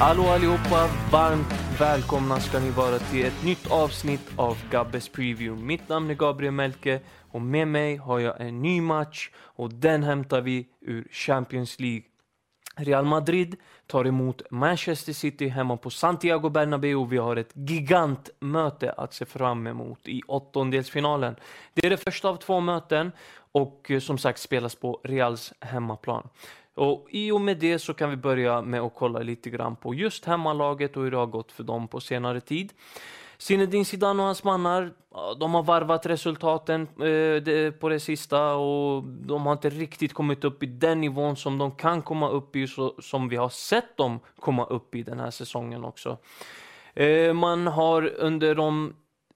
Hallå 0.00 0.22
allihopa! 0.22 0.88
Varmt 1.12 1.80
välkomna 1.80 2.40
ska 2.40 2.58
ni 2.60 2.70
vara 2.70 2.98
till 2.98 3.24
ett 3.24 3.44
nytt 3.44 3.70
avsnitt 3.70 4.20
av 4.36 4.56
Gabbes 4.70 5.08
Preview. 5.08 5.66
Mitt 5.66 5.88
namn 5.88 6.10
är 6.10 6.14
Gabriel 6.14 6.52
Melke 6.52 7.00
och 7.30 7.42
med 7.42 7.68
mig 7.68 7.96
har 7.96 8.18
jag 8.18 8.40
en 8.40 8.62
ny 8.62 8.80
match 8.80 9.30
och 9.36 9.72
den 9.72 10.02
hämtar 10.02 10.40
vi 10.40 10.66
ur 10.80 11.08
Champions 11.10 11.80
League. 11.80 12.02
Real 12.76 13.04
Madrid 13.04 13.56
tar 13.86 14.06
emot 14.06 14.42
Manchester 14.50 15.12
City 15.12 15.48
hemma 15.48 15.76
på 15.76 15.90
Santiago 15.90 16.48
Bernabéu. 16.48 17.06
Vi 17.06 17.16
har 17.16 17.36
ett 17.36 17.52
gigantmöte 17.54 18.92
att 18.92 19.14
se 19.14 19.24
fram 19.24 19.66
emot 19.66 20.08
i 20.08 20.22
åttondelsfinalen. 20.28 21.36
Det 21.74 21.86
är 21.86 21.90
det 21.90 21.96
första 21.96 22.28
av 22.28 22.36
två 22.36 22.60
möten 22.60 23.12
och 23.52 23.90
eh, 23.90 24.00
som 24.00 24.18
sagt 24.18 24.40
spelas 24.40 24.74
på 24.74 25.00
Reals 25.04 25.52
hemmaplan. 25.60 26.28
Och 26.80 27.06
I 27.10 27.30
och 27.30 27.40
med 27.40 27.58
det 27.58 27.78
så 27.78 27.94
kan 27.94 28.10
vi 28.10 28.16
börja 28.16 28.62
med 28.62 28.80
att 28.80 28.94
kolla 28.94 29.18
lite 29.18 29.50
grann 29.50 29.76
på 29.76 29.94
just 29.94 30.24
hemmalaget 30.24 30.96
och 30.96 31.02
hur 31.02 31.10
det 31.10 31.16
har 31.16 31.26
gått 31.26 31.52
för 31.52 31.64
dem 31.64 31.88
på 31.88 32.00
senare 32.00 32.40
tid. 32.40 32.72
Zinedine 33.38 33.84
Zidane 33.84 34.22
och 34.22 34.26
hans 34.26 34.44
mannar, 34.44 34.92
de 35.40 35.54
har 35.54 35.62
varvat 35.62 36.06
resultaten 36.06 36.82
eh, 36.82 37.70
på 37.70 37.88
det 37.88 38.00
sista 38.00 38.54
och 38.54 39.02
de 39.04 39.46
har 39.46 39.52
inte 39.52 39.70
riktigt 39.70 40.12
kommit 40.12 40.44
upp 40.44 40.62
i 40.62 40.66
den 40.66 41.00
nivån 41.00 41.36
som 41.36 41.58
de 41.58 41.70
kan 41.70 42.02
komma 42.02 42.28
upp 42.28 42.56
i, 42.56 42.66
så, 42.66 42.94
som 43.02 43.28
vi 43.28 43.36
har 43.36 43.48
sett 43.48 43.96
dem 43.96 44.20
komma 44.38 44.64
upp 44.64 44.94
i 44.94 45.02
den 45.02 45.20
här 45.20 45.30
säsongen 45.30 45.84
också. 45.84 46.18
Eh, 46.94 47.32
man 47.32 47.66
har 47.66 48.06
under 48.18 48.54
de 48.54 48.94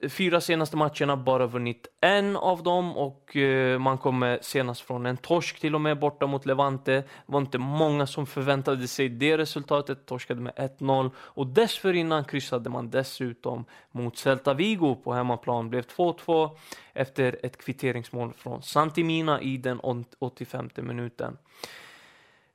fyra 0.08 0.40
senaste 0.40 0.76
matcherna 0.76 1.16
bara 1.16 1.46
vunnit 1.46 1.86
en 2.00 2.36
av 2.36 2.62
dem 2.62 2.96
och 2.96 3.36
eh, 3.36 3.78
man 3.78 3.98
kommer 3.98 4.38
senast 4.42 4.80
från 4.80 5.06
en 5.06 5.16
torsk 5.16 5.60
till 5.60 5.74
och 5.74 5.80
med 5.80 5.98
borta 5.98 6.26
mot 6.26 6.46
Levante. 6.46 6.92
Det 6.92 7.04
var 7.26 7.40
inte 7.40 7.58
många 7.58 8.06
som 8.06 8.26
förväntade 8.26 8.88
sig 8.88 9.08
det 9.08 9.38
resultatet, 9.38 10.06
torskade 10.06 10.40
med 10.40 10.52
1-0 10.78 11.10
och 11.18 11.46
dessförinnan 11.46 12.24
kryssade 12.24 12.70
man 12.70 12.90
dessutom 12.90 13.64
mot 13.90 14.16
Celta 14.16 14.54
Vigo 14.54 14.94
på 15.04 15.12
hemmaplan, 15.12 15.70
blev 15.70 15.82
2-2 15.82 16.50
efter 16.92 17.38
ett 17.42 17.56
kvitteringsmål 17.64 18.32
från 18.32 18.62
Santimina 18.62 19.40
i 19.40 19.56
den 19.56 19.80
85 20.18 20.70
minuten. 20.76 21.36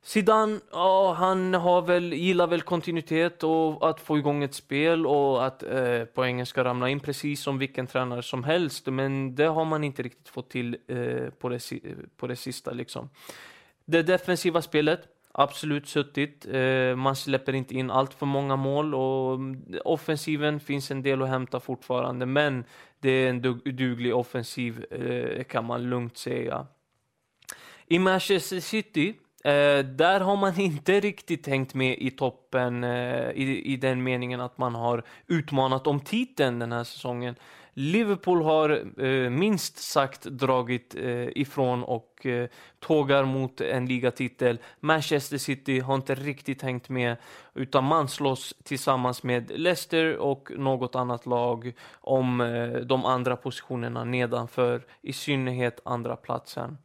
Zidane, 0.02 0.60
ja, 0.72 1.12
han 1.12 1.54
har 1.54 1.82
väl, 1.82 2.12
gillar 2.12 2.46
väl 2.46 2.62
kontinuitet 2.62 3.42
och 3.42 3.88
att 3.90 4.00
få 4.00 4.18
igång 4.18 4.42
ett 4.42 4.54
spel 4.54 5.06
och 5.06 5.46
att 5.46 5.62
eh, 5.62 6.04
poängen 6.14 6.46
ska 6.46 6.64
ramla 6.64 6.88
in 6.88 7.00
precis 7.00 7.42
som 7.42 7.58
vilken 7.58 7.86
tränare 7.86 8.22
som 8.22 8.44
helst. 8.44 8.86
Men 8.86 9.34
det 9.34 9.44
har 9.44 9.64
man 9.64 9.84
inte 9.84 10.02
riktigt 10.02 10.28
fått 10.28 10.50
till 10.50 10.76
eh, 10.86 11.30
på, 11.30 11.48
det, 11.48 11.60
på 12.16 12.26
det 12.26 12.36
sista. 12.36 12.70
Liksom. 12.70 13.10
Det 13.84 14.02
defensiva 14.02 14.62
spelet, 14.62 15.00
absolut 15.32 15.88
suttit. 15.88 16.46
Eh, 16.52 16.96
man 16.96 17.16
släpper 17.16 17.52
inte 17.52 17.74
in 17.74 17.90
allt 17.90 18.14
för 18.14 18.26
många 18.26 18.56
mål 18.56 18.94
och 18.94 19.38
offensiven 19.84 20.60
finns 20.60 20.90
en 20.90 21.02
del 21.02 21.22
att 21.22 21.28
hämta 21.28 21.60
fortfarande. 21.60 22.26
Men 22.26 22.64
det 23.00 23.10
är 23.10 23.30
en 23.30 23.42
duglig 23.64 24.14
offensiv 24.14 24.84
eh, 24.90 25.44
kan 25.44 25.64
man 25.64 25.82
lugnt 25.90 26.18
säga. 26.18 26.66
I 27.86 27.98
Manchester 27.98 28.60
City 28.60 29.14
Eh, 29.44 29.84
där 29.84 30.20
har 30.20 30.36
man 30.36 30.60
inte 30.60 31.00
riktigt 31.00 31.46
hängt 31.46 31.74
med 31.74 31.98
i 31.98 32.10
toppen 32.10 32.84
eh, 32.84 33.30
i, 33.30 33.62
i 33.72 33.76
den 33.76 34.02
meningen 34.02 34.40
att 34.40 34.58
man 34.58 34.74
har 34.74 35.02
utmanat 35.26 35.86
om 35.86 36.00
titeln 36.00 36.58
den 36.58 36.72
här 36.72 36.84
säsongen. 36.84 37.34
Liverpool 37.74 38.42
har 38.42 38.84
eh, 39.04 39.30
minst 39.30 39.78
sagt 39.78 40.22
dragit 40.22 40.94
eh, 40.94 41.28
ifrån 41.28 41.84
och 41.84 42.26
eh, 42.26 42.48
tågar 42.78 43.24
mot 43.24 43.60
en 43.60 43.86
ligatitel. 43.86 44.58
Manchester 44.80 45.38
City 45.38 45.80
har 45.80 45.94
inte 45.94 46.14
riktigt 46.14 46.62
hängt 46.62 46.88
med 46.88 47.16
utan 47.54 47.84
man 47.84 48.08
slåss 48.08 48.54
tillsammans 48.64 49.22
med 49.22 49.50
Leicester 49.58 50.16
och 50.16 50.50
något 50.56 50.94
annat 50.94 51.26
lag 51.26 51.72
om 51.92 52.40
eh, 52.40 52.72
de 52.72 53.04
andra 53.04 53.36
positionerna 53.36 54.04
nedanför, 54.04 54.82
i 55.02 55.12
synnerhet 55.12 55.80
andra 55.84 56.16
platsen. 56.16 56.78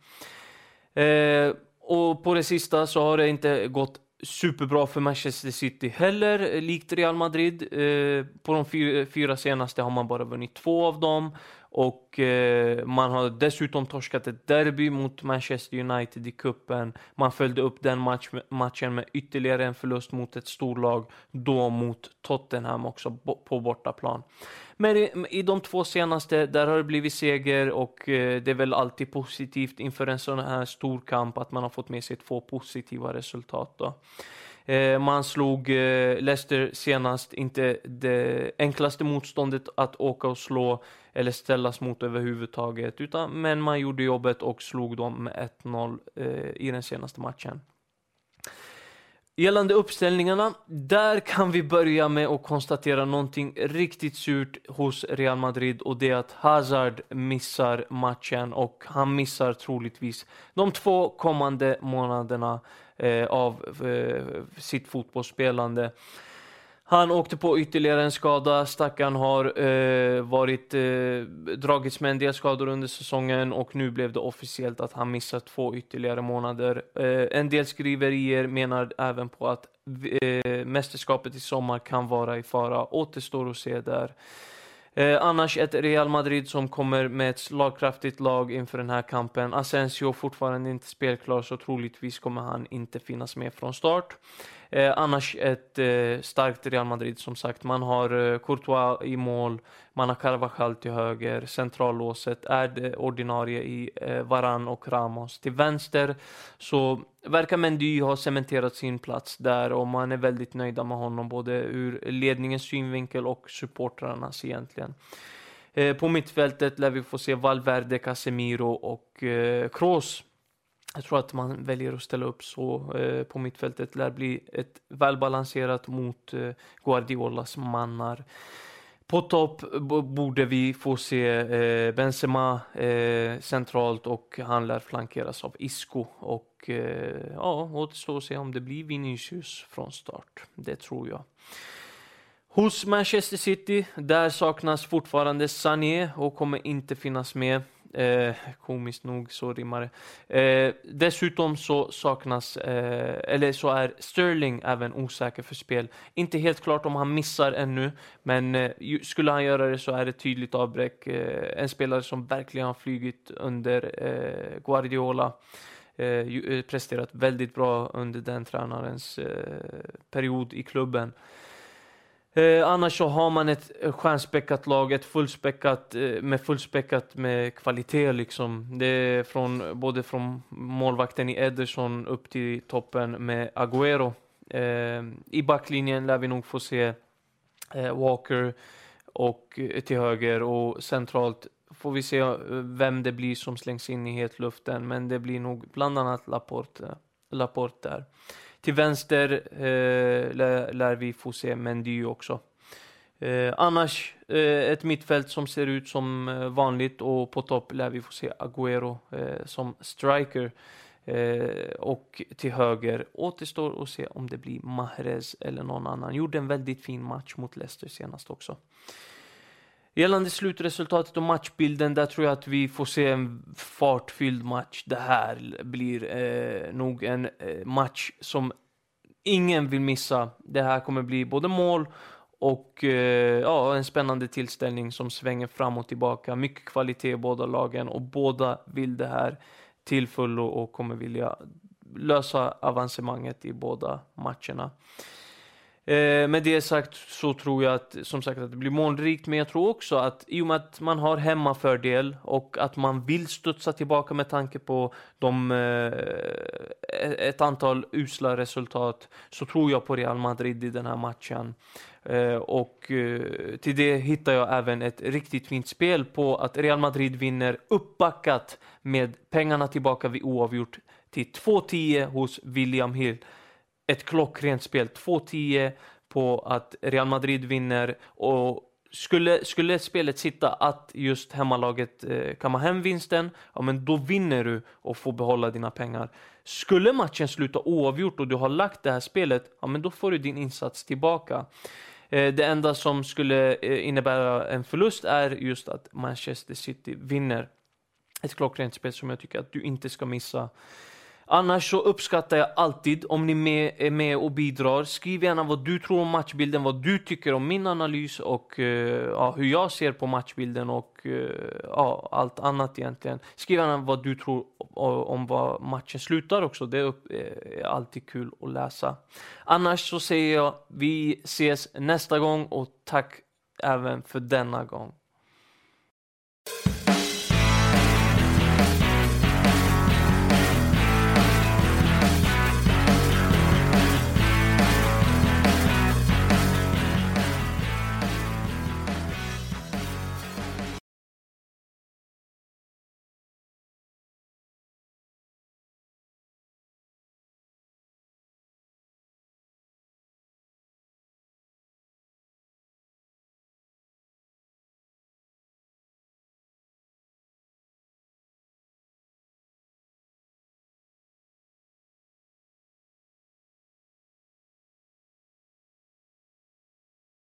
Eh, 0.94 1.54
och 1.88 2.24
på 2.24 2.34
det 2.34 2.44
sista 2.44 2.88
så 2.88 3.02
har 3.02 3.18
det 3.18 3.30
inte 3.30 3.68
gått 3.68 4.00
superbra 4.24 4.88
för 4.88 5.02
Manchester 5.02 5.52
City 5.52 5.88
heller, 5.90 6.56
eh, 6.56 6.62
likt 6.62 6.94
Real 6.94 7.16
Madrid. 7.16 7.62
Eh, 7.72 8.26
på 8.44 8.54
de 8.54 8.66
fyra, 9.06 9.38
senaste 9.38 9.82
har 9.82 9.90
man 9.90 10.08
bara 10.08 10.24
vunnit 10.24 10.54
två 10.54 10.86
av 10.86 11.00
dem. 11.00 11.32
Och 11.78 12.20
eh, 12.20 12.86
man 12.86 13.12
har 13.12 13.30
dessutom 13.30 13.86
torskat 13.86 14.28
ett 14.28 14.48
derby 14.48 14.90
mot 14.90 15.24
Manchester 15.24 15.80
United 15.80 16.28
i 16.28 16.32
kuppen. 16.32 16.94
Man 17.16 17.32
följde 17.32 17.62
upp 17.62 17.78
den 17.80 18.00
match, 18.00 18.30
matchen 18.50 18.96
med 18.96 19.06
ytterligare 19.14 19.66
en 19.66 19.76
förlust 19.76 20.12
mot 20.12 20.36
ett 20.36 20.48
storlag, 20.48 21.12
då 21.32 21.70
mot 21.70 22.10
Tottenham 22.22 22.86
också 22.86 23.18
på 23.46 23.60
bortaplan. 23.60 24.24
Men 24.78 24.98
i, 24.98 25.12
i 25.30 25.42
de 25.42 25.62
två 25.62 25.84
senaste, 25.84 26.46
där 26.46 26.68
har 26.68 26.78
det 26.78 26.84
blivit 26.84 27.14
seger 27.14 27.72
och 27.72 28.10
eh, 28.10 28.42
det 28.42 28.52
är 28.52 28.56
väl 28.56 28.74
alltid 28.74 29.12
positivt 29.12 29.80
inför 29.80 30.08
en 30.08 30.20
sån 30.20 30.40
här 30.40 30.66
stor 30.66 31.00
kamp 31.00 31.38
att 31.38 31.52
man 31.52 31.64
har 31.64 31.70
fått 31.70 31.90
med 31.90 32.04
sig 32.04 32.16
två 32.16 32.42
positiva 32.42 33.14
resultat. 33.14 33.76
Då. 33.78 33.94
Eh, 34.66 35.00
man 35.00 35.24
slog 35.24 35.70
eh, 35.70 36.18
Leicester 36.20 36.70
senast, 36.74 37.34
inte 37.34 37.78
det 37.84 38.52
enklaste 38.60 39.04
motståndet 39.04 39.70
att 39.78 39.96
åka 39.96 40.28
och 40.28 40.38
slå 40.38 40.84
eller 41.14 41.32
ställas 41.32 41.82
mot 41.82 42.04
överhuvudtaget, 42.04 43.02
utan, 43.02 43.42
men 43.42 43.62
man 43.62 43.80
gjorde 43.80 44.04
jobbet 44.04 44.42
och 44.42 44.62
slog 44.62 44.98
dem 44.98 45.24
med 45.24 45.50
1-0 45.64 46.00
eh, 46.16 46.68
i 46.68 46.72
den 46.72 46.84
senaste 46.84 47.22
matchen. 47.22 47.62
Gällande 49.38 49.74
uppställningarna, 49.74 50.54
där 50.66 51.20
kan 51.20 51.52
vi 51.52 51.64
börja 51.64 52.10
med 52.10 52.28
att 52.28 52.44
konstatera 52.44 53.06
någonting 53.06 53.54
riktigt 53.56 54.16
surt 54.16 54.58
hos 54.68 55.04
Real 55.04 55.38
Madrid 55.38 55.82
och 55.82 55.98
det 55.98 56.10
är 56.10 56.16
att 56.16 56.32
Hazard 56.32 57.02
missar 57.10 57.86
matchen 57.90 58.54
och 58.54 58.84
han 58.88 59.16
missar 59.16 59.54
troligtvis 59.54 60.26
de 60.54 60.72
två 60.72 61.10
kommande 61.10 61.78
månaderna 61.82 62.60
eh, 62.98 63.26
av 63.26 63.86
eh, 63.86 64.44
sitt 64.62 64.88
fotbollsspelande. 64.88 65.92
Han 66.88 67.12
åkte 67.12 67.38
på 67.38 67.60
ytterligare 67.60 68.04
en 68.04 68.12
skada. 68.12 68.66
Stackaren 68.66 69.16
har 69.16 69.60
eh, 69.60 70.22
varit, 70.22 70.74
eh, 70.74 71.22
dragits 71.58 72.00
med 72.00 72.12
en 72.12 72.20
del 72.20 72.34
skador 72.34 72.68
under 72.68 72.88
säsongen 72.88 73.54
och 73.54 73.76
nu 73.76 73.92
blev 73.92 74.12
det 74.12 74.20
officiellt 74.20 74.80
att 74.82 74.94
han 74.94 75.12
missar 75.12 75.40
två 75.40 75.76
ytterligare 75.76 76.22
månader. 76.22 76.82
Eh, 76.96 77.40
en 77.40 77.50
del 77.50 77.66
skriverier 77.66 78.48
menar 78.48 78.92
även 78.98 79.30
på 79.30 79.48
att 79.48 79.66
eh, 80.22 80.66
mästerskapet 80.66 81.36
i 81.36 81.40
sommar 81.40 81.80
kan 81.80 82.08
vara 82.08 82.38
i 82.38 82.44
fara. 82.44 82.94
Återstår 82.94 83.50
att 83.50 83.58
se 83.58 83.82
där. 83.82 84.14
Eh, 84.94 85.22
annars 85.22 85.58
ett 85.58 85.76
Real 85.76 86.10
Madrid 86.10 86.50
som 86.50 86.68
kommer 86.68 87.08
med 87.08 87.30
ett 87.30 87.40
slagkraftigt 87.40 88.20
lag 88.20 88.52
inför 88.52 88.78
den 88.78 88.90
här 88.90 89.02
kampen. 89.02 89.54
Asensio 89.54 90.14
fortfarande 90.14 90.70
inte 90.70 90.88
spelklar 90.88 91.42
så 91.42 91.58
troligtvis 91.58 92.20
kommer 92.20 92.42
han 92.42 92.68
inte 92.70 93.00
finnas 93.00 93.36
med 93.36 93.54
från 93.54 93.74
start. 93.74 94.18
Eh, 94.76 94.94
annars 94.98 95.36
ett 95.40 95.80
eh, 95.80 96.22
starkt 96.22 96.68
Real 96.68 96.86
Madrid 96.86 97.20
som 97.20 97.36
sagt. 97.36 97.64
Man 97.64 97.82
har 97.82 98.34
eh, 98.34 98.40
Courtois 98.40 98.98
i 99.04 99.18
mål, 99.18 99.62
man 99.94 100.10
har 100.10 100.16
Carvajal 100.16 100.76
till 100.76 100.92
höger, 100.92 101.46
centrallåset 101.46 102.46
är 102.46 102.68
det 102.68 102.96
ordinarie 102.96 103.64
i 103.64 103.90
eh, 103.96 104.22
Varan 104.22 104.68
och 104.68 104.88
Ramos. 104.88 105.40
Till 105.40 105.52
vänster 105.52 106.16
så 106.58 107.02
verkar 107.26 107.58
Mendy 107.58 108.02
ha 108.02 108.18
cementerat 108.18 108.76
sin 108.76 109.00
plats 109.00 109.38
där 109.38 109.72
och 109.72 109.88
man 109.88 110.12
är 110.12 110.18
väldigt 110.18 110.54
nöjda 110.54 110.84
med 110.84 110.98
honom 110.98 111.30
både 111.30 111.52
ur 111.54 112.12
ledningens 112.12 112.64
synvinkel 112.64 113.28
och 113.28 113.50
supportrarnas 113.50 114.46
egentligen. 114.46 114.94
Eh, 115.74 115.96
på 115.96 116.08
mittfältet 116.08 116.80
lär 116.80 116.90
vi 116.90 117.04
få 117.04 117.18
se 117.18 117.36
Valverde, 117.36 117.98
Casemiro 117.98 118.72
och 118.72 119.24
eh, 119.24 119.70
Kroos 119.70 120.24
jag 120.96 121.04
tror 121.04 121.20
att 121.20 121.34
man 121.34 121.64
väljer 121.64 121.94
att 121.94 122.02
ställa 122.02 122.26
upp 122.26 122.44
så 122.44 122.94
eh, 122.98 123.24
på 123.24 123.40
mittfältet 123.40 123.96
lär 123.96 124.10
bli 124.10 124.40
ett 124.54 124.82
välbalanserat 124.90 125.88
mot 125.88 126.34
eh, 126.34 126.50
Guardiolas 126.84 127.58
mannar. 127.58 128.24
På 129.08 129.22
topp 129.22 129.62
borde 130.04 130.46
vi 130.46 130.74
få 130.74 130.98
se 130.98 131.28
eh, 131.28 131.96
Benzema 131.96 132.62
eh, 132.74 133.40
centralt 133.40 134.08
och 134.08 134.40
han 134.44 134.68
lär 134.68 134.80
flankeras 134.80 135.44
av 135.44 135.56
Isco. 135.60 136.06
Och 136.20 136.70
eh, 136.70 137.34
ja, 137.34 137.70
återstår 137.74 138.18
att 138.18 138.24
se 138.24 138.38
om 138.38 138.54
det 138.54 138.62
blir 138.62 138.84
Vinicius 138.84 139.66
från 139.70 139.92
start. 139.92 140.44
Det 140.56 140.76
tror 140.76 141.10
jag. 141.10 141.24
Hos 142.48 142.86
Manchester 142.86 143.38
City, 143.38 143.86
där 143.96 144.30
saknas 144.30 144.86
fortfarande 144.86 145.48
Sané 145.48 146.10
och 146.16 146.36
kommer 146.36 146.68
inte 146.68 146.96
finnas 146.96 147.36
med. 147.36 147.62
Eh, 147.96 148.36
komiskt 148.62 149.04
nog 149.04 149.32
så 149.32 149.54
rimmar 149.54 149.82
det. 149.82 150.40
Eh, 150.40 150.74
dessutom 150.84 151.58
så 151.58 151.92
saknas, 151.92 152.58
eh, 152.58 153.34
eller 153.34 153.52
så 153.52 153.70
är 153.70 153.94
Sterling 154.00 154.62
även 154.64 154.94
osäker 154.94 155.44
för 155.44 155.56
spel. 155.56 155.88
Inte 156.14 156.38
helt 156.38 156.62
klart 156.62 156.86
om 156.86 156.96
han 156.96 157.14
missar 157.14 157.52
ännu, 157.52 157.92
men 158.24 158.56
eh, 158.56 158.72
skulle 159.02 159.32
han 159.32 159.44
göra 159.44 159.68
det 159.68 159.78
så 159.78 159.92
är 159.92 160.06
det 160.06 160.12
tydligt 160.12 160.56
avbräck. 160.56 161.08
Eh, 161.08 161.62
en 161.64 161.70
spelare 161.70 162.04
som 162.04 162.26
verkligen 162.26 162.68
har 162.68 162.74
flygit 162.74 163.32
under 163.32 164.04
eh, 164.04 164.60
Guardiola. 164.64 165.34
eh, 165.96 166.08
eh 166.08 166.62
presterat 166.62 167.10
väldigt 167.12 167.56
bra 167.56 167.88
under 167.94 168.20
den 168.20 168.46
tränarens 168.46 169.18
eh, 169.18 169.90
period 170.12 170.54
i 170.54 170.64
klubben. 170.64 171.14
Eh, 172.38 172.68
annars 172.68 172.98
så 172.98 173.08
har 173.08 173.30
man 173.30 173.50
ett 173.50 173.72
eh, 173.82 173.92
stjärnspäckat 173.92 174.68
lag, 174.68 174.92
ett 174.92 175.06
fullspäckat, 175.06 175.96
eh, 175.96 176.22
med 176.22 176.42
fullspäckat 176.42 177.16
med 177.16 177.56
kvalitet 177.56 178.12
liksom. 178.12 178.78
Det 178.80 178.86
är 178.86 179.24
från, 179.24 179.80
både 179.80 180.04
från 180.04 180.44
målvakten 180.50 181.30
i 181.30 181.36
Ederson 181.36 182.08
upp 182.08 182.30
till 182.30 182.62
toppen 182.62 183.12
med 183.12 183.52
Agüero. 183.56 184.14
Eh, 184.50 185.04
I 185.32 185.44
backlinjen 185.44 186.08
lär 186.08 186.18
vi 186.18 186.28
nog 186.28 186.46
få 186.46 186.60
se 186.60 186.94
eh, 187.74 187.98
Walker 187.98 188.54
och 189.14 189.60
eh, 189.60 189.82
till 189.82 189.98
höger 189.98 190.44
och 190.44 190.84
centralt 190.84 191.48
får 191.72 191.92
vi 191.92 192.04
se 192.04 192.18
eh, 192.18 192.38
vem 192.64 193.04
det 193.04 193.12
blir 193.12 193.36
som 193.36 193.58
slängs 193.58 193.90
in 193.90 194.08
i 194.08 194.12
hetluften. 194.12 194.88
Men 194.88 195.08
det 195.08 195.20
blir 195.20 195.40
nog 195.40 195.68
bland 195.74 196.00
annat 196.00 196.28
Laporte, 196.28 196.96
Laporte 197.30 197.90
där. 197.90 198.06
Till 198.66 198.74
vänster 198.74 199.48
eh, 199.52 200.34
lär, 200.36 200.74
lär, 200.74 200.96
vi 200.96 201.14
få 201.14 201.32
se 201.32 201.56
Mendy 201.56 202.04
också. 202.04 202.40
Eh, 203.20 203.54
annars 203.58 204.16
eh, 204.28 204.72
ett 204.72 204.84
mittfält 204.84 205.30
som 205.30 205.48
ser 205.48 205.68
ut 205.68 205.88
som 205.88 206.28
eh, 206.28 206.50
vanligt 206.50 207.02
och 207.02 207.32
på 207.32 207.42
topp 207.42 207.74
lär 207.74 207.90
vi 207.90 208.02
få 208.02 208.12
se 208.12 208.32
Agüero 208.40 208.98
eh, 209.12 209.46
som 209.46 209.76
striker. 209.80 210.52
Eh, 211.06 211.72
och 211.80 212.22
till 212.38 212.52
höger 212.52 213.06
återstår 213.14 213.84
att 213.84 213.90
se 213.90 214.08
om 214.08 214.30
det 214.30 214.38
blir 214.38 214.60
Mahrez 214.64 215.36
eller 215.40 215.64
någon 215.64 215.88
annan. 215.88 216.16
Gjorde 216.16 216.38
en 216.38 216.48
väldigt 216.48 216.86
fin 216.86 217.04
match 217.04 217.34
mot 217.38 217.56
Leicester 217.56 217.88
senast 217.88 218.30
också. 218.30 218.58
Gällande 219.98 220.30
slutresultatet 220.30 221.18
och 221.18 221.24
matchbilden, 221.24 221.94
där 221.94 222.06
tror 222.06 222.26
jag 222.26 222.34
att 222.34 222.48
vi 222.48 222.68
får 222.68 222.86
se 222.86 223.08
en 223.08 223.54
fartfylld 223.56 224.46
match. 224.46 224.84
Det 224.86 224.96
här 225.00 225.62
blir 225.64 226.16
eh, 226.18 226.74
nog 226.74 227.04
en 227.04 227.26
eh, 227.26 227.66
match 227.66 228.12
som 228.20 228.52
ingen 229.24 229.68
vill 229.68 229.82
missa. 229.82 230.30
Det 230.40 230.62
här 230.62 230.80
kommer 230.80 231.02
bli 231.02 231.26
både 231.26 231.48
mål 231.48 231.88
och 232.40 232.84
eh, 232.84 233.40
ja, 233.40 233.76
en 233.76 233.84
spännande 233.84 234.28
tillställning 234.28 234.92
som 234.92 235.10
svänger 235.10 235.48
fram 235.48 235.78
och 235.78 235.88
tillbaka. 235.88 236.36
Mycket 236.36 236.66
kvalitet 236.66 237.12
i 237.12 237.18
båda 237.18 237.46
lagen 237.46 237.88
och 237.88 238.02
båda 238.02 238.60
vill 238.66 238.98
det 238.98 239.08
här 239.08 239.40
till 239.84 240.08
fullo 240.08 240.46
och 240.46 240.72
kommer 240.72 240.96
vilja 240.96 241.36
lösa 241.96 242.52
avancemanget 242.52 243.46
i 243.46 243.54
båda 243.54 244.00
matcherna. 244.14 244.72
Eh, 245.88 246.28
med 246.28 246.44
det 246.44 246.62
sagt 246.62 246.96
så 246.96 247.34
tror 247.34 247.64
jag 247.64 247.74
att, 247.74 247.98
som 248.04 248.22
sagt, 248.22 248.40
att 248.40 248.52
det 248.52 248.58
blir 248.58 248.72
målrikt, 248.72 249.28
men 249.28 249.40
jag 249.40 249.50
tror 249.50 249.70
också 249.70 249.96
att 249.96 250.24
i 250.28 250.42
och 250.42 250.48
med 250.48 250.56
att 250.56 250.82
man 250.82 251.00
har 251.00 251.18
hemmafördel 251.18 252.18
och 252.22 252.58
att 252.58 252.76
man 252.76 253.06
vill 253.06 253.28
studsa 253.28 253.74
tillbaka 253.74 254.14
med 254.14 254.30
tanke 254.30 254.60
på 254.60 254.94
de, 255.20 255.52
eh, 255.52 257.28
ett 257.28 257.42
antal 257.42 257.86
usla 257.92 258.38
resultat, 258.38 259.10
så 259.30 259.46
tror 259.46 259.72
jag 259.72 259.86
på 259.86 259.96
Real 259.96 260.18
Madrid 260.18 260.64
i 260.64 260.70
den 260.70 260.86
här 260.86 260.98
matchen. 260.98 261.56
Eh, 262.04 262.36
och 262.36 262.92
eh, 262.92 263.22
till 263.58 263.76
det 263.76 263.98
hittar 263.98 264.34
jag 264.34 264.58
även 264.58 264.82
ett 264.82 265.02
riktigt 265.02 265.48
fint 265.48 265.68
spel 265.68 266.06
på 266.06 266.36
att 266.36 266.58
Real 266.58 266.80
Madrid 266.80 267.16
vinner 267.16 267.58
uppbackat 267.68 268.58
med 268.82 269.30
pengarna 269.30 269.68
tillbaka 269.68 270.08
vid 270.08 270.24
oavgjort 270.24 270.80
till 271.10 271.26
2-10 271.26 272.06
hos 272.06 272.40
William 272.44 272.94
Hill 272.94 273.18
ett 273.88 274.06
klockrent 274.06 274.64
spel. 274.64 274.88
2-10 274.88 275.72
på 276.10 276.40
att 276.40 276.76
Real 276.82 277.08
Madrid 277.08 277.46
vinner 277.46 277.98
och 278.04 278.72
skulle, 278.92 279.46
skulle 279.46 279.80
spelet 279.80 280.20
sitta 280.20 280.54
att 280.54 280.92
just 280.94 281.32
hemmalaget 281.32 282.04
eh, 282.04 282.36
kammar 282.36 282.60
hem 282.60 282.82
vinsten, 282.82 283.30
ja 283.54 283.62
men 283.62 283.86
då 283.86 283.98
vinner 283.98 284.44
du 284.44 284.62
och 284.70 284.98
får 284.98 285.12
behålla 285.14 285.52
dina 285.52 285.72
pengar. 285.72 286.10
Skulle 286.44 286.94
matchen 286.94 287.28
sluta 287.28 287.60
oavgjort 287.60 288.20
och 288.20 288.28
du 288.28 288.36
har 288.36 288.50
lagt 288.50 288.84
det 288.84 288.92
här 288.92 289.00
spelet, 289.00 289.44
ja 289.62 289.68
men 289.68 289.82
då 289.82 289.92
får 289.92 290.12
du 290.12 290.18
din 290.18 290.38
insats 290.38 290.84
tillbaka. 290.84 291.46
Eh, 292.10 292.34
det 292.34 292.46
enda 292.46 292.74
som 292.74 293.04
skulle 293.04 293.56
eh, 293.56 293.88
innebära 293.88 294.48
en 294.48 294.64
förlust 294.64 295.06
är 295.06 295.32
just 295.32 295.70
att 295.70 295.88
Manchester 295.92 296.54
City 296.54 296.96
vinner. 296.98 297.50
Ett 298.22 298.36
klockrent 298.36 298.74
spel 298.74 298.94
som 298.94 299.10
jag 299.10 299.20
tycker 299.20 299.40
att 299.40 299.52
du 299.52 299.62
inte 299.62 299.90
ska 299.90 300.06
missa. 300.06 300.50
Annars 301.28 301.70
så 301.70 301.82
uppskattar 301.82 302.38
jag 302.38 302.48
alltid 302.56 303.06
om 303.10 303.28
ni 303.28 303.36
med, 303.36 303.74
är 303.78 303.92
med 303.92 304.18
och 304.18 304.32
bidrar. 304.32 304.84
Skriv 304.84 305.24
gärna 305.24 305.44
vad 305.44 305.66
du 305.66 305.80
tror 305.80 306.02
om 306.02 306.08
matchbilden, 306.08 306.64
vad 306.64 306.84
du 306.84 307.00
tycker 307.00 307.34
om 307.34 307.48
min 307.48 307.68
analys 307.68 308.20
och 308.20 308.60
uh, 308.60 308.66
ja, 308.66 309.32
hur 309.38 309.46
jag 309.46 309.72
ser 309.72 309.92
på 309.92 310.08
matchbilden 310.08 310.70
och 310.70 311.02
uh, 311.06 311.30
ja, 311.64 312.10
allt 312.12 312.40
annat 312.40 312.80
egentligen. 312.80 313.20
Skriv 313.36 313.60
gärna 313.60 313.78
vad 313.78 314.04
du 314.04 314.16
tror 314.16 314.46
om 315.08 315.28
vad 315.28 315.62
matchen 315.62 316.00
slutar 316.00 316.42
också. 316.42 316.66
Det 316.66 316.78
är, 316.78 316.84
upp, 316.84 317.12
är 317.12 317.64
alltid 317.66 318.10
kul 318.10 318.32
att 318.42 318.52
läsa. 318.52 318.96
Annars 319.44 319.90
så 319.90 320.00
säger 320.00 320.36
jag 320.36 320.54
vi 320.68 321.22
ses 321.24 321.68
nästa 321.74 322.20
gång 322.20 322.46
och 322.46 322.68
tack 322.84 323.20
även 323.64 324.04
för 324.04 324.20
denna 324.20 324.64
gång. 324.64 324.94